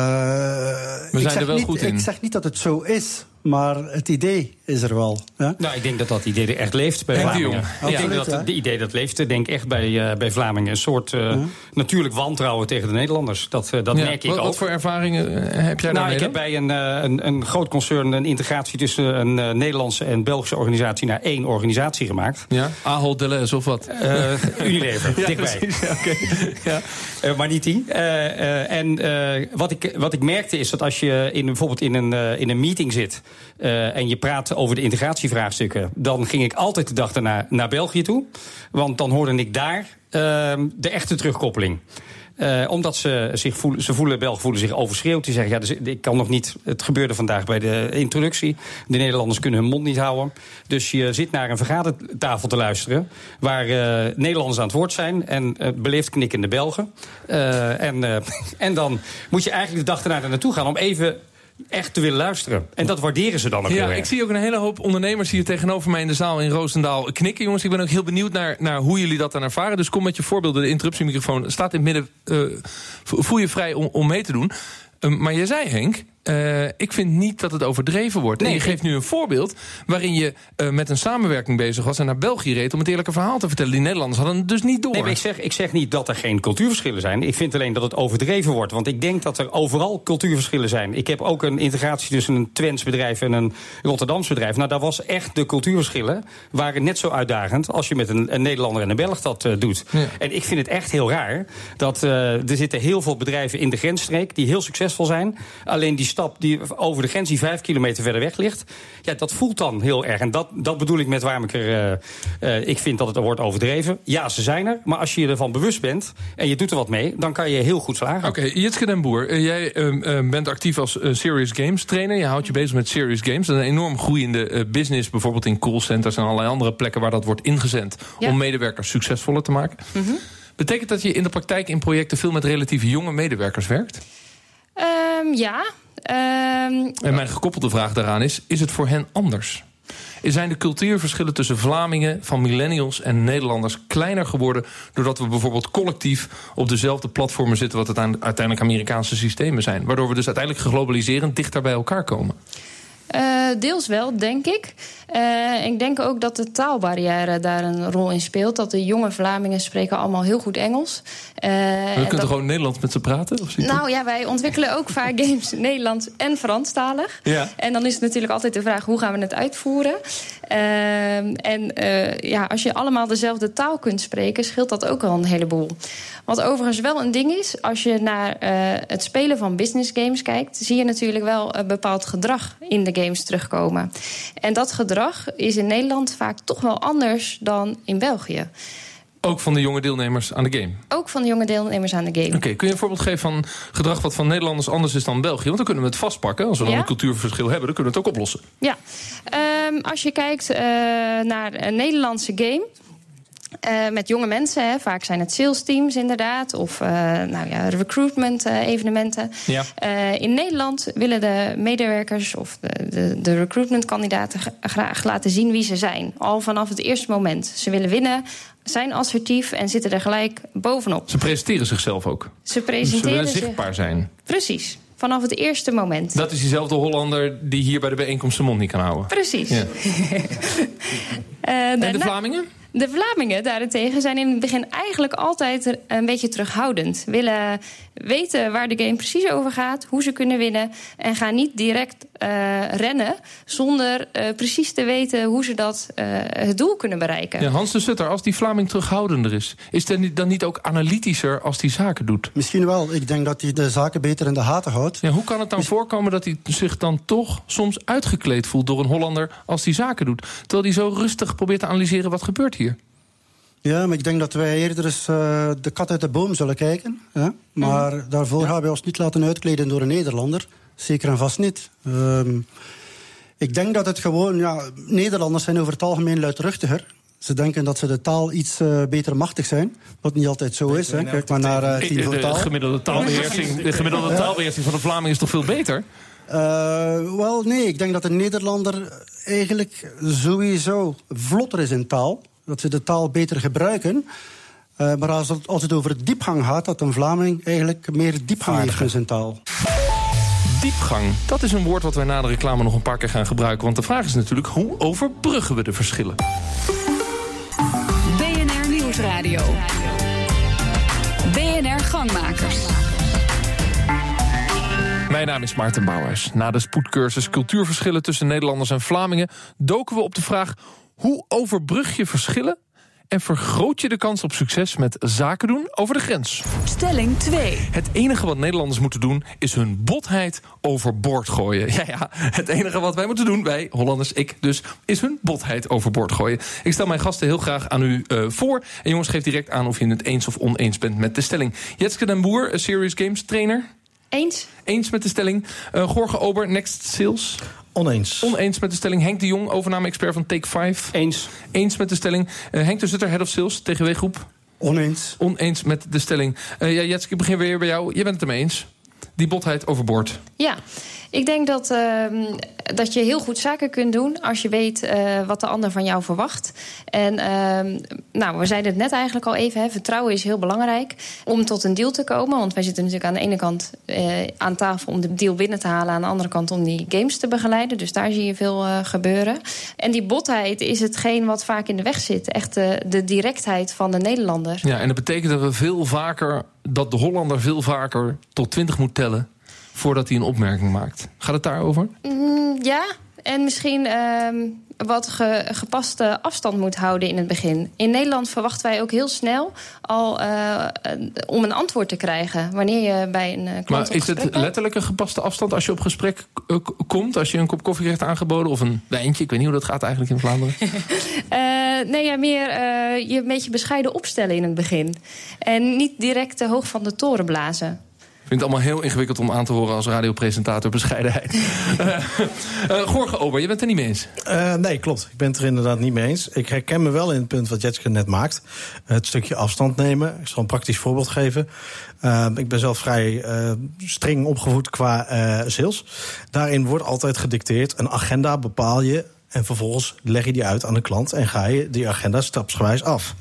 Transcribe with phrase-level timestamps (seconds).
[1.10, 1.94] we zijn er wel niet, goed in.
[1.94, 3.24] Ik zeg niet dat het zo is.
[3.42, 5.20] Maar het idee is er wel.
[5.36, 5.54] Ja?
[5.58, 7.62] Nou, ik denk dat dat idee er echt leeft bij Vlamingen.
[7.86, 10.70] Ik denk dat het idee dat leeft, denk echt bij, uh, bij Vlamingen.
[10.70, 11.36] Een soort uh,
[11.72, 13.46] natuurlijk wantrouwen tegen de Nederlanders.
[13.48, 14.04] Dat, uh, dat ja.
[14.04, 14.44] merk ik wat, ook.
[14.44, 16.14] Wat voor ervaringen heb jij nou, daarmee?
[16.14, 20.56] Ik heb bij een, een, een groot concern een integratie tussen een Nederlandse en Belgische
[20.56, 22.46] organisatie naar één organisatie gemaakt.
[22.48, 23.88] Ja, Ahold Deleuze of wat?
[24.62, 25.58] Unilever, ja, dichtbij.
[25.58, 26.18] Precies, ja, okay.
[27.22, 27.34] ja.
[27.36, 27.84] maar niet die.
[28.68, 29.00] en
[29.56, 32.60] wat, ik, wat ik merkte is dat als je in, bijvoorbeeld in een, in een
[32.60, 33.22] meeting zit...
[33.62, 37.68] Uh, en je praat over de integratievraagstukken, dan ging ik altijd de dag daarna naar
[37.68, 38.24] België toe.
[38.70, 41.78] Want dan hoorde ik daar uh, de echte terugkoppeling.
[42.36, 45.24] Uh, omdat ze zich voelen, ze voelen, Belgen voelen zich overschreeuwd.
[45.24, 48.56] Die zeggen, ja, dus ik kan nog niet, het gebeurde vandaag bij de introductie.
[48.86, 50.32] De Nederlanders kunnen hun mond niet houden.
[50.66, 53.08] Dus je zit naar een vergadertafel te luisteren...
[53.40, 56.92] waar uh, Nederlanders aan het woord zijn en uh, beleefd knikkende Belgen.
[57.26, 58.04] en,
[58.58, 59.00] en dan
[59.30, 61.16] moet je eigenlijk de dag erna naartoe gaan om even
[61.68, 62.68] echt te willen luisteren.
[62.74, 65.30] En dat waarderen ze dan ook ja, heel Ik zie ook een hele hoop ondernemers
[65.30, 67.44] hier tegenover mij in de zaal in Roosendaal knikken.
[67.44, 69.76] Jongens, ik ben ook heel benieuwd naar, naar hoe jullie dat dan ervaren.
[69.76, 70.62] Dus kom met je voorbeelden.
[70.62, 72.08] De interruptiemicrofoon staat in het midden.
[72.24, 72.58] Uh,
[73.04, 74.50] voel je vrij om, om mee te doen.
[75.00, 78.40] Uh, maar je zei, Henk, uh, ik vind niet dat het overdreven wordt.
[78.40, 79.54] Nee, en je geeft nu een voorbeeld
[79.86, 81.98] waarin je uh, met een samenwerking bezig was...
[81.98, 83.72] en naar België reed om het eerlijke verhaal te vertellen.
[83.72, 84.92] Die Nederlanders hadden het dus niet door.
[84.92, 87.22] Nee, ik, zeg, ik zeg niet dat er geen cultuurverschillen zijn.
[87.22, 88.72] Ik vind alleen dat het overdreven wordt.
[88.72, 90.94] Want ik denk dat er overal cultuurverschillen zijn.
[90.94, 93.52] Ik heb ook een integratie tussen een Twents bedrijf en een
[93.82, 94.56] Rotterdams bedrijf.
[94.56, 96.24] Nou, daar was echt de cultuurverschillen...
[96.50, 99.52] waren net zo uitdagend als je met een, een Nederlander en een Belg dat uh,
[99.58, 99.84] doet.
[99.90, 100.06] Ja.
[100.18, 101.46] En ik vind het echt heel raar
[101.76, 104.34] dat er zitten heel veel bedrijven in de grensstreek...
[104.34, 105.38] die heel succesvol zijn.
[105.64, 108.64] Alleen die stap die over de grens die vijf kilometer verder weg ligt...
[109.02, 110.20] ja, dat voelt dan heel erg.
[110.20, 111.98] En dat, dat bedoel ik met waarom ik er...
[112.40, 113.98] Uh, uh, ik vind dat het wordt overdreven.
[114.04, 114.80] Ja, ze zijn er.
[114.84, 117.14] Maar als je je ervan bewust bent en je doet er wat mee...
[117.16, 118.28] dan kan je heel goed slagen.
[118.28, 119.30] Oké, okay, Jitske den Boer.
[119.30, 119.72] Uh, jij
[120.30, 122.16] bent actief als Serious Games trainer.
[122.16, 123.46] Je houdt je bezig met Serious Games.
[123.46, 125.10] Dat is een enorm groeiende business.
[125.10, 127.00] Bijvoorbeeld in callcenters en allerlei andere plekken...
[127.00, 128.28] waar dat wordt ingezet ja.
[128.28, 129.78] om medewerkers succesvoller te maken.
[129.92, 130.18] Mm -hmm.
[130.56, 132.18] Betekent dat je in de praktijk in projecten...
[132.18, 133.98] veel met relatief jonge medewerkers werkt?
[135.22, 135.64] Um, ja,
[136.10, 139.64] Um, en mijn gekoppelde vraag daaraan is: is het voor hen anders?
[140.22, 144.64] Zijn de cultuurverschillen tussen Vlamingen, van millennials en Nederlanders kleiner geworden.
[144.92, 147.78] doordat we bijvoorbeeld collectief op dezelfde platformen zitten.
[147.78, 149.84] wat uiteindelijk Amerikaanse systemen zijn?
[149.84, 152.34] Waardoor we dus uiteindelijk geglobaliserend dichter bij elkaar komen?
[153.14, 154.74] Uh, deels wel, denk ik.
[155.16, 158.56] Uh, ik denk ook dat de taalbarrière daar een rol in speelt.
[158.56, 161.02] Dat de jonge Vlamingen spreken allemaal heel goed Engels.
[161.44, 162.20] Uh, we kunnen dat...
[162.20, 163.40] gewoon Nederlands met ze praten?
[163.40, 167.20] Of nou ja, wij ontwikkelen ook vaak games Nederlands en Franstalig.
[167.22, 167.48] Ja.
[167.56, 169.94] En dan is het natuurlijk altijd de vraag, hoe gaan we het uitvoeren?
[171.36, 171.72] en
[172.20, 174.44] ja, als je allemaal dezelfde taal kunt spreken...
[174.44, 175.68] scheelt dat ook al een heleboel.
[176.24, 178.36] Wat overigens wel een ding is, als je naar
[178.86, 180.56] het spelen van business games kijkt...
[180.56, 183.92] zie je natuurlijk wel een bepaald gedrag in de games terugkomen.
[184.34, 188.48] En dat gedrag is in Nederland vaak toch wel anders dan in België.
[189.24, 190.72] Ook van de jonge deelnemers aan de game?
[190.88, 192.26] Ook van de jonge deelnemers aan de game.
[192.26, 195.20] Oké, okay, kun je een voorbeeld geven van gedrag wat van Nederlanders anders is dan
[195.20, 195.44] België?
[195.44, 196.46] Want dan kunnen we het vastpakken.
[196.46, 196.78] Als we dan ja?
[196.78, 198.40] een cultuurverschil hebben, dan kunnen we het ook oplossen.
[198.58, 198.76] Ja,
[199.68, 200.56] um, als je kijkt uh,
[201.22, 202.66] naar een Nederlandse game...
[203.68, 204.78] Uh, met jonge mensen, hè.
[204.78, 206.88] vaak zijn het sales teams inderdaad, of uh,
[207.22, 209.30] nou ja, recruitment uh, evenementen.
[209.46, 209.64] Ja.
[210.18, 215.76] in Nederland willen de medewerkers of de, de, de recruitmentkandidaten graag laten zien wie ze
[215.76, 216.14] zijn.
[216.18, 217.46] Al vanaf het eerste moment.
[217.46, 218.24] Ze willen winnen,
[218.64, 221.10] zijn assertief en zitten er gelijk bovenop.
[221.10, 222.30] Ze presenteren zichzelf ook.
[222.42, 224.10] Ze presenteren ze willen zichtbaar zijn.
[224.24, 224.78] Precies.
[224.96, 226.16] Vanaf het eerste moment.
[226.16, 229.06] Dat is diezelfde Hollander die hier bij de bijeenkomst zijn mond niet kan houden.
[229.06, 229.48] Precies.
[229.48, 229.64] Ja.
[231.40, 232.44] en de Vlamingen?
[232.72, 237.04] De Vlamingen daarentegen zijn in het begin eigenlijk altijd een beetje terughoudend.
[237.06, 237.60] Willen
[237.94, 240.70] weten waar de game precies over gaat, hoe ze kunnen winnen.
[240.96, 243.14] En gaan niet direct uh, rennen
[243.44, 247.42] zonder uh, precies te weten hoe ze dat uh, het doel kunnen bereiken.
[247.42, 251.40] Ja, Hans de Sutter, als die Vlaming terughoudender is, is hij dan niet ook analytischer
[251.40, 252.30] als hij zaken doet?
[252.34, 252.94] Misschien wel.
[252.94, 254.98] Ik denk dat hij de zaken beter in de gaten houdt.
[255.00, 258.80] Ja, hoe kan het dan voorkomen dat hij zich dan toch soms uitgekleed voelt door
[258.80, 260.26] een Hollander als hij zaken doet?
[260.40, 262.61] Terwijl hij zo rustig probeert te analyseren wat gebeurt hier.
[263.62, 266.54] Ja, maar ik denk dat wij eerder eens uh, de kat uit de boom zullen
[266.54, 267.00] kijken.
[267.14, 267.34] Ja?
[267.52, 268.04] Maar mm.
[268.08, 268.46] daarvoor ja.
[268.46, 270.46] gaan wij ons niet laten uitkleden door een Nederlander.
[270.74, 271.70] Zeker en vast niet.
[271.86, 272.46] Um,
[273.38, 274.36] ik denk dat het gewoon...
[274.36, 276.86] Ja, Nederlanders zijn over het algemeen luidruchtiger.
[277.18, 279.76] Ze denken dat ze de taal iets uh, beter machtig zijn.
[280.00, 280.90] Wat niet altijd zo is.
[280.90, 281.04] Hè.
[281.04, 285.12] Kijk maar naar uh, de, de, de, gemiddelde taalbeheersing, de gemiddelde taalbeheersing van de Vlaming
[285.12, 285.84] is toch veel beter?
[286.28, 286.34] Uh,
[287.16, 287.66] wel, nee.
[287.66, 293.10] Ik denk dat een Nederlander eigenlijk sowieso vlotter is in taal dat ze de taal
[293.10, 294.06] beter gebruiken.
[294.78, 298.58] Uh, maar als het, als het over diepgang gaat, dat een Vlaming eigenlijk meer diepgang
[298.58, 299.38] heeft in zijn taal.
[300.60, 303.26] Diepgang, dat is een woord wat wij na de reclame nog een paar keer gaan
[303.26, 303.64] gebruiken.
[303.64, 306.14] Want de vraag is natuurlijk, hoe overbruggen we de verschillen?
[308.16, 309.40] BNR Nieuwsradio.
[311.32, 312.56] BNR Gangmakers.
[315.12, 316.30] Mijn naam is Maarten Bouwers.
[316.34, 319.28] Na de spoedcursus Cultuurverschillen tussen Nederlanders en Vlamingen...
[319.56, 320.54] doken we op de vraag
[320.94, 322.58] hoe overbrug je verschillen
[323.08, 326.42] en vergroot je de kans op succes met zaken doen over de grens?
[326.64, 327.58] Stelling 2.
[327.70, 331.72] Het enige wat Nederlanders moeten doen is hun botheid overboord gooien.
[331.72, 335.70] Ja, ja, het enige wat wij moeten doen, wij Hollanders, ik dus, is hun botheid
[335.70, 336.38] overboord gooien.
[336.62, 338.64] Ik stel mijn gasten heel graag aan u uh, voor.
[338.82, 341.54] En jongens, geef direct aan of je het eens of oneens bent met de stelling.
[341.76, 343.64] Jetske den Boer, Serious Games trainer.
[344.08, 344.46] Eens.
[344.64, 345.44] Eens met de stelling.
[345.74, 347.38] Uh, Gorge Ober, Next Sales.
[347.72, 348.22] Oneens.
[348.24, 349.02] Oneens met de stelling.
[349.02, 350.88] Henk de Jong, overname-expert van Take 5.
[350.92, 351.28] Eens.
[351.50, 352.28] Eens met de stelling.
[352.52, 354.26] Uh, Henk de Zutter, Head of Sales, TGW-groep.
[354.58, 355.14] Oneens.
[355.18, 356.36] Oneens met de stelling.
[356.58, 357.94] Uh, ja, Jetske, ik begin weer bij jou.
[357.94, 358.66] Je bent het ermee eens.
[359.14, 360.18] Die botheid overboord.
[360.36, 360.54] Ja,
[361.12, 362.04] ik denk dat, uh,
[362.74, 365.84] dat je heel goed zaken kunt doen als je weet uh, wat de ander van
[365.84, 366.52] jou verwacht.
[366.84, 367.80] En uh,
[368.12, 371.64] nou, we zeiden het net eigenlijk al even: hè, vertrouwen is heel belangrijk om tot
[371.64, 372.38] een deal te komen.
[372.38, 373.96] Want wij zitten natuurlijk aan de ene kant uh,
[374.36, 377.18] aan tafel om de deal binnen te halen, aan de andere kant om die games
[377.18, 377.78] te begeleiden.
[377.78, 379.40] Dus daar zie je veel uh, gebeuren.
[379.76, 382.28] En die botheid is hetgeen wat vaak in de weg zit.
[382.28, 384.60] Echt de, de directheid van de Nederlander.
[384.62, 388.78] Ja, en dat betekent dat we veel vaker dat de Hollander veel vaker tot 20
[388.78, 389.11] moet tellen
[389.72, 391.08] voordat hij een opmerking maakt.
[391.18, 391.88] Gaat het daarover?
[392.02, 392.84] Mm, ja,
[393.22, 394.28] en misschien uh,
[394.76, 397.72] wat ge, gepaste afstand moet houden in het begin.
[397.76, 400.66] In Nederland verwachten wij ook heel snel al uh,
[401.26, 404.74] om een antwoord te krijgen wanneer je bij een uh, klant Maar is het letterlijk
[404.74, 406.26] een gepaste afstand als je op gesprek
[406.86, 407.16] komt?
[407.16, 409.24] Als je een kop koffie krijgt aangeboden of een wijntje?
[409.24, 410.54] Ik weet niet hoe dat gaat eigenlijk in Vlaanderen.
[411.92, 412.48] nee, ja, meer
[413.08, 414.94] je een beetje bescheiden opstellen in het begin.
[415.38, 417.80] En niet direct te hoog van de toren blazen.
[418.32, 421.34] Ik vind het allemaal heel ingewikkeld om aan te horen als radiopresentator bescheidenheid.
[421.80, 421.86] uh,
[422.70, 424.08] uh, Gorge Ober, je bent het er niet mee eens?
[424.28, 425.08] Uh, nee, klopt.
[425.12, 426.28] Ik ben het er inderdaad niet mee eens.
[426.28, 428.42] Ik herken me wel in het punt wat Jetske net maakt.
[428.84, 430.16] Het stukje afstand nemen.
[430.20, 431.48] Ik zal een praktisch voorbeeld geven.
[432.34, 433.24] ik ben zelf vrij
[433.78, 435.06] streng opgevoed qua
[435.46, 435.84] sales.
[436.30, 437.78] Daarin wordt altijd gedicteerd.
[437.78, 441.12] Een agenda bepaal je en vervolgens leg je die uit aan de klant...
[441.12, 443.14] en ga je die agenda stapsgewijs af.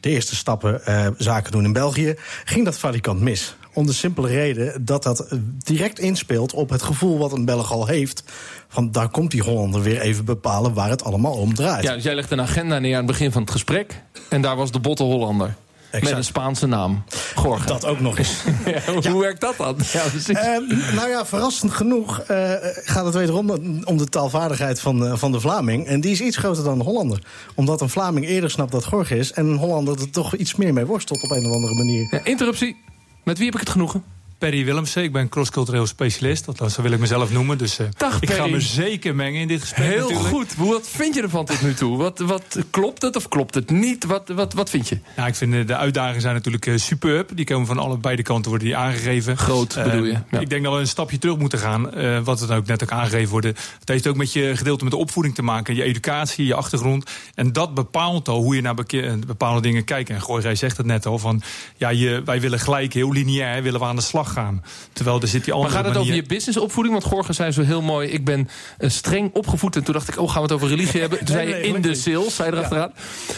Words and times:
De 0.00 0.10
eerste 0.10 0.36
stappen 0.36 0.80
zaken 1.18 1.52
doen 1.52 1.64
in 1.64 1.72
België 1.72 2.14
ging 2.44 2.64
dat 2.64 2.78
valikant 2.78 3.20
mis. 3.20 3.56
Om 3.74 3.86
de 3.86 3.92
simpele 3.92 4.28
reden 4.28 4.84
dat 4.84 5.02
dat 5.02 5.26
direct 5.58 5.98
inspeelt 5.98 6.52
op 6.52 6.70
het 6.70 6.82
gevoel 6.82 7.18
wat 7.18 7.32
een 7.32 7.44
Belg 7.44 7.72
al 7.72 7.86
heeft. 7.86 8.24
Van 8.68 8.92
daar 8.92 9.08
komt 9.08 9.30
die 9.30 9.42
Hollander 9.42 9.82
weer 9.82 10.00
even 10.00 10.24
bepalen 10.24 10.74
waar 10.74 10.90
het 10.90 11.04
allemaal 11.04 11.34
om 11.34 11.54
draait. 11.54 11.82
Ja, 11.82 11.94
dus 11.94 12.02
jij 12.02 12.14
legt 12.14 12.30
een 12.30 12.40
agenda 12.40 12.78
neer 12.78 12.92
aan 12.92 12.98
het 12.98 13.06
begin 13.06 13.32
van 13.32 13.42
het 13.42 13.50
gesprek. 13.50 14.02
En 14.28 14.42
daar 14.42 14.56
was 14.56 14.70
de 14.70 14.80
botte 14.80 15.02
Hollander. 15.02 15.54
Exact. 15.94 16.02
Met 16.02 16.12
een 16.18 16.24
Spaanse 16.24 16.66
naam. 16.66 17.04
Gorge. 17.34 17.66
Dat 17.66 17.84
ook 17.84 18.00
nog 18.00 18.18
eens. 18.18 18.42
ja, 18.66 18.92
hoe 18.92 19.02
ja. 19.02 19.16
werkt 19.16 19.40
dat 19.40 19.56
dan? 19.56 19.76
Ja, 19.92 20.04
uh, 20.28 20.94
nou 20.94 21.08
ja, 21.08 21.26
verrassend 21.26 21.72
genoeg 21.72 22.20
uh, 22.30 22.52
gaat 22.84 23.04
het 23.04 23.14
wederom 23.14 23.50
om 23.84 23.96
de 23.96 24.08
taalvaardigheid 24.08 24.80
van, 24.80 25.04
uh, 25.04 25.16
van 25.16 25.32
de 25.32 25.40
Vlaming. 25.40 25.86
En 25.86 26.00
die 26.00 26.10
is 26.10 26.20
iets 26.20 26.36
groter 26.36 26.64
dan 26.64 26.78
de 26.78 26.84
Hollander. 26.84 27.22
Omdat 27.54 27.80
een 27.80 27.88
Vlaming 27.88 28.26
eerder 28.26 28.50
snapt 28.50 28.72
dat 28.72 28.84
Gorge 28.84 29.16
is. 29.16 29.32
En 29.32 29.46
een 29.46 29.56
Hollander 29.56 30.00
er 30.00 30.10
toch 30.10 30.34
iets 30.34 30.54
meer 30.54 30.72
mee 30.72 30.86
worstelt 30.86 31.22
op 31.22 31.30
een 31.30 31.46
of 31.46 31.54
andere 31.54 31.74
manier. 31.74 32.20
interruptie. 32.24 32.76
Met 33.24 33.36
wie 33.36 33.46
heb 33.46 33.54
ik 33.54 33.60
het 33.60 33.70
genoegen? 33.70 34.04
Perry 34.44 34.64
Willemsen. 34.64 35.02
Ik 35.02 35.12
ben 35.12 35.28
crosscultureel 35.28 35.86
specialist. 35.86 36.44
Dat, 36.58 36.76
wil 36.76 36.90
ik 36.92 36.98
mezelf 36.98 37.32
noemen. 37.32 37.58
Dus 37.58 37.78
uh, 37.80 37.86
Dag, 37.96 38.20
ik 38.20 38.30
ga 38.30 38.46
me 38.46 38.60
zeker 38.60 39.14
mengen 39.14 39.40
in 39.40 39.48
dit 39.48 39.60
gesprek 39.60 39.86
Heel 39.88 39.98
natuurlijk. 40.00 40.28
goed. 40.28 40.54
Hoe- 40.54 40.72
Wat 40.72 40.88
vind 40.88 41.14
je 41.14 41.22
ervan 41.22 41.44
tot 41.44 41.62
nu 41.62 41.74
toe? 41.74 41.96
Wat, 41.96 42.18
wat, 42.18 42.58
klopt 42.70 43.02
het 43.02 43.16
of 43.16 43.28
klopt 43.28 43.54
het 43.54 43.70
niet? 43.70 44.04
Wat, 44.04 44.28
wat, 44.28 44.52
wat 44.52 44.70
vind 44.70 44.88
je? 44.88 44.98
Ja, 45.16 45.26
ik 45.26 45.34
vind 45.34 45.54
eh, 45.54 45.66
de 45.66 45.76
uitdagingen 45.76 46.20
zijn 46.20 46.34
natuurlijk 46.34 46.66
eh, 46.66 46.76
superb. 46.76 47.30
Die 47.34 47.44
komen 47.44 47.66
van 47.66 47.78
alle 47.78 47.96
beide 47.98 48.22
kanten 48.22 48.50
worden 48.50 48.68
die 48.68 48.76
aangegeven. 48.76 49.36
Groot, 49.36 49.76
Eh, 49.76 49.84
bedoel 49.84 50.04
je? 50.04 50.18
Ja. 50.30 50.38
Ik 50.38 50.50
denk 50.50 50.64
dat 50.64 50.72
we 50.72 50.78
een 50.78 50.86
stapje 50.86 51.18
terug 51.18 51.36
moeten 51.38 51.58
gaan. 51.58 51.92
eh, 51.94 52.18
wat 52.24 52.40
het 52.40 52.50
ook 52.50 52.66
net 52.66 52.82
ook 52.82 52.90
aangegeven 52.92 53.30
wordt. 53.30 53.46
Het 53.46 53.88
heeft 53.88 54.06
ook 54.06 54.16
met 54.16 54.32
je 54.32 54.56
gedeelte 54.56 54.84
met 54.84 54.92
de 54.92 54.98
opvoeding 54.98 55.34
te 55.34 55.42
maken. 55.42 55.74
Je 55.74 55.82
educatie, 55.82 56.46
je 56.46 56.54
achtergrond. 56.54 57.10
En 57.34 57.52
dat 57.52 57.74
bepaalt 57.74 58.28
al 58.28 58.42
hoe 58.42 58.54
je 58.54 58.60
naar 58.62 58.74
eh, 58.86 59.12
bepaalde 59.26 59.60
dingen 59.60 59.84
kijkt. 59.84 60.10
En 60.10 60.22
Gooi, 60.22 60.42
jij 60.42 60.54
zegt 60.54 60.76
het 60.76 60.86
net 60.86 61.06
al. 61.06 61.18
Van, 61.18 61.42
ja, 61.76 61.88
je, 61.88 62.22
wij 62.24 62.40
willen 62.40 62.58
gelijk 62.60 62.92
heel 62.92 63.12
lineair 63.12 63.62
willen 63.62 63.80
we 63.80 63.86
aan 63.86 63.96
de 63.96 64.02
slag 64.02 64.32
gaan. 64.34 64.64
Terwijl 64.92 65.20
er 65.20 65.28
zit 65.28 65.44
die 65.44 65.52
Maar 65.54 65.62
andere 65.62 65.82
gaat 65.82 65.88
het 65.92 66.02
over 66.02 66.14
je 66.14 66.22
businessopvoeding? 66.22 66.94
Want 66.94 67.06
Gorgen 67.06 67.34
zei 67.34 67.50
zo 67.52 67.62
heel 67.62 67.82
mooi, 67.82 68.08
ik 68.08 68.24
ben 68.24 68.48
eh, 68.78 68.90
streng 68.90 69.30
opgevoed. 69.32 69.76
En 69.76 69.84
toen 69.84 69.94
dacht 69.94 70.08
ik, 70.08 70.18
oh, 70.20 70.26
gaan 70.30 70.36
we 70.36 70.42
het 70.42 70.52
over 70.52 70.68
religie 70.68 71.00
hebben? 71.04 71.18
Toen 71.18 71.26
zei 71.26 71.48
je 71.48 71.60
in 71.62 71.82
de 71.82 71.94
sales, 71.94 72.34
zei 72.34 72.50
je 72.50 72.56
erachteraan. 72.56 72.92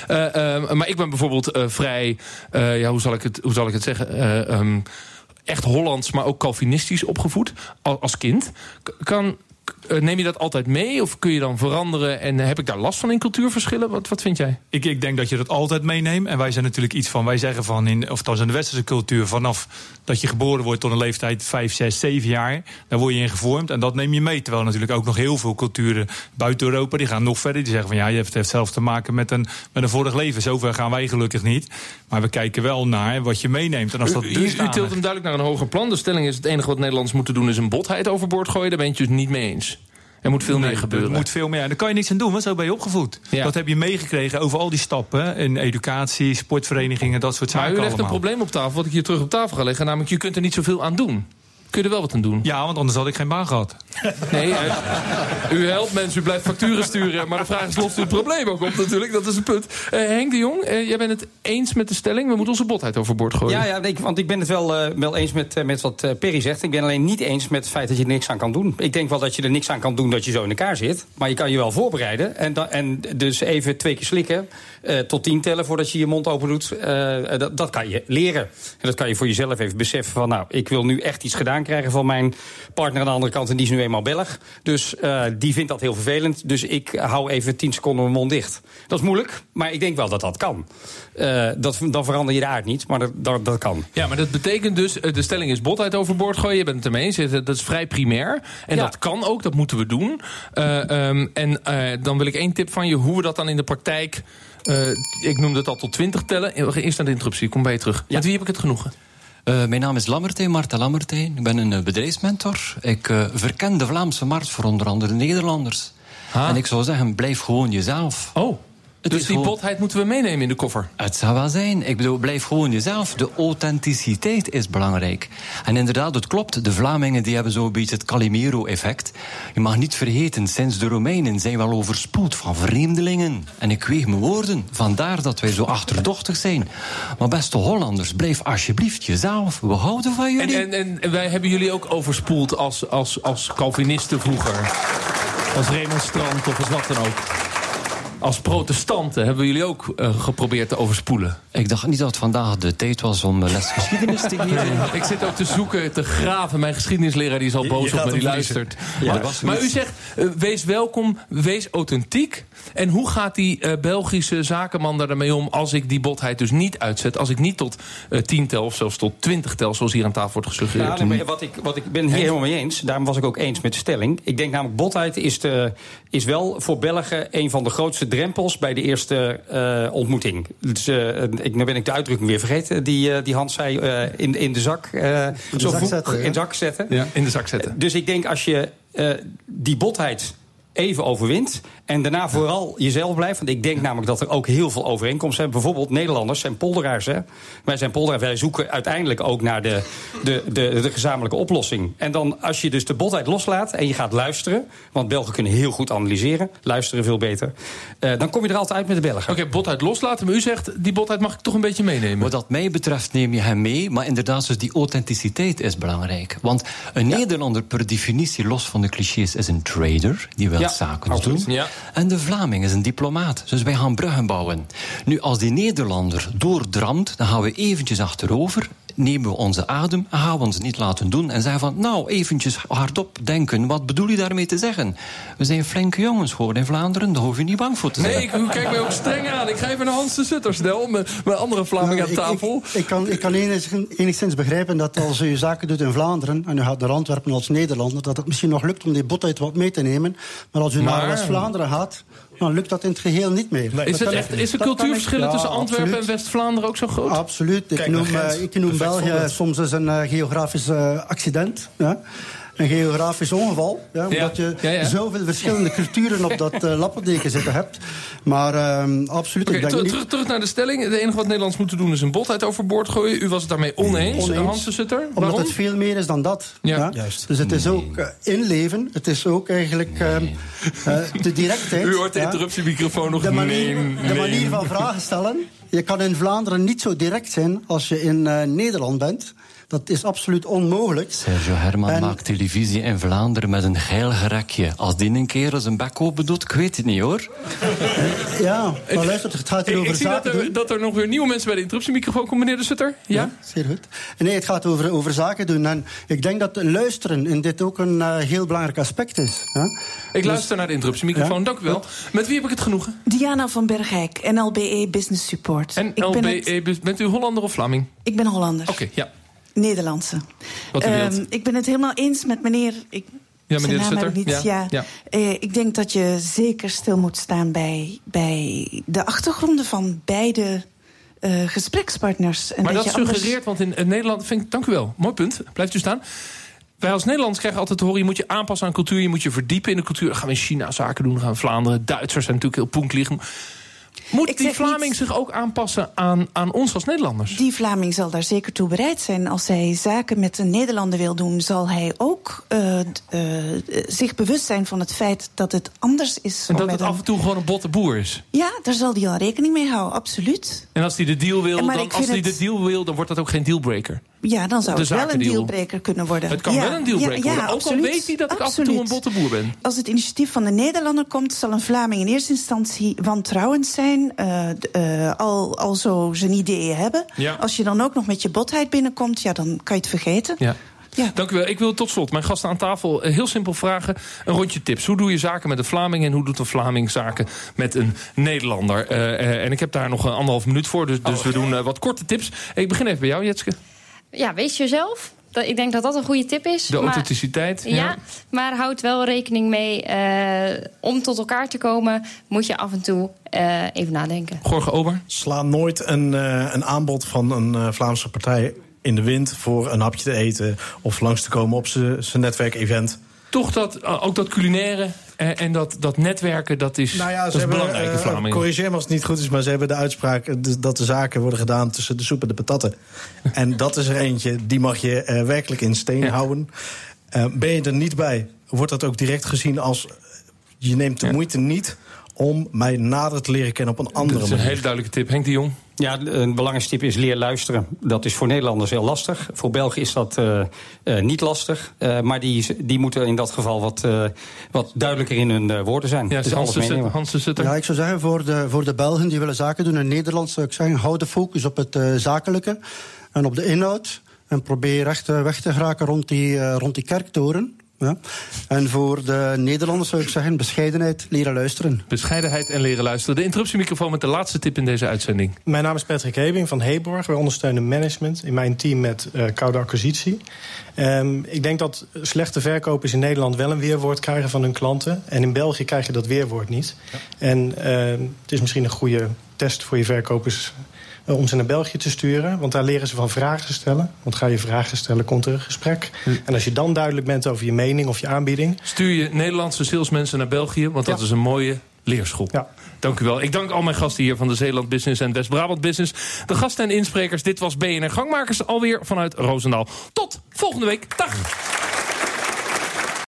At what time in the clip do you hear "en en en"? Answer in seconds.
140.57-141.11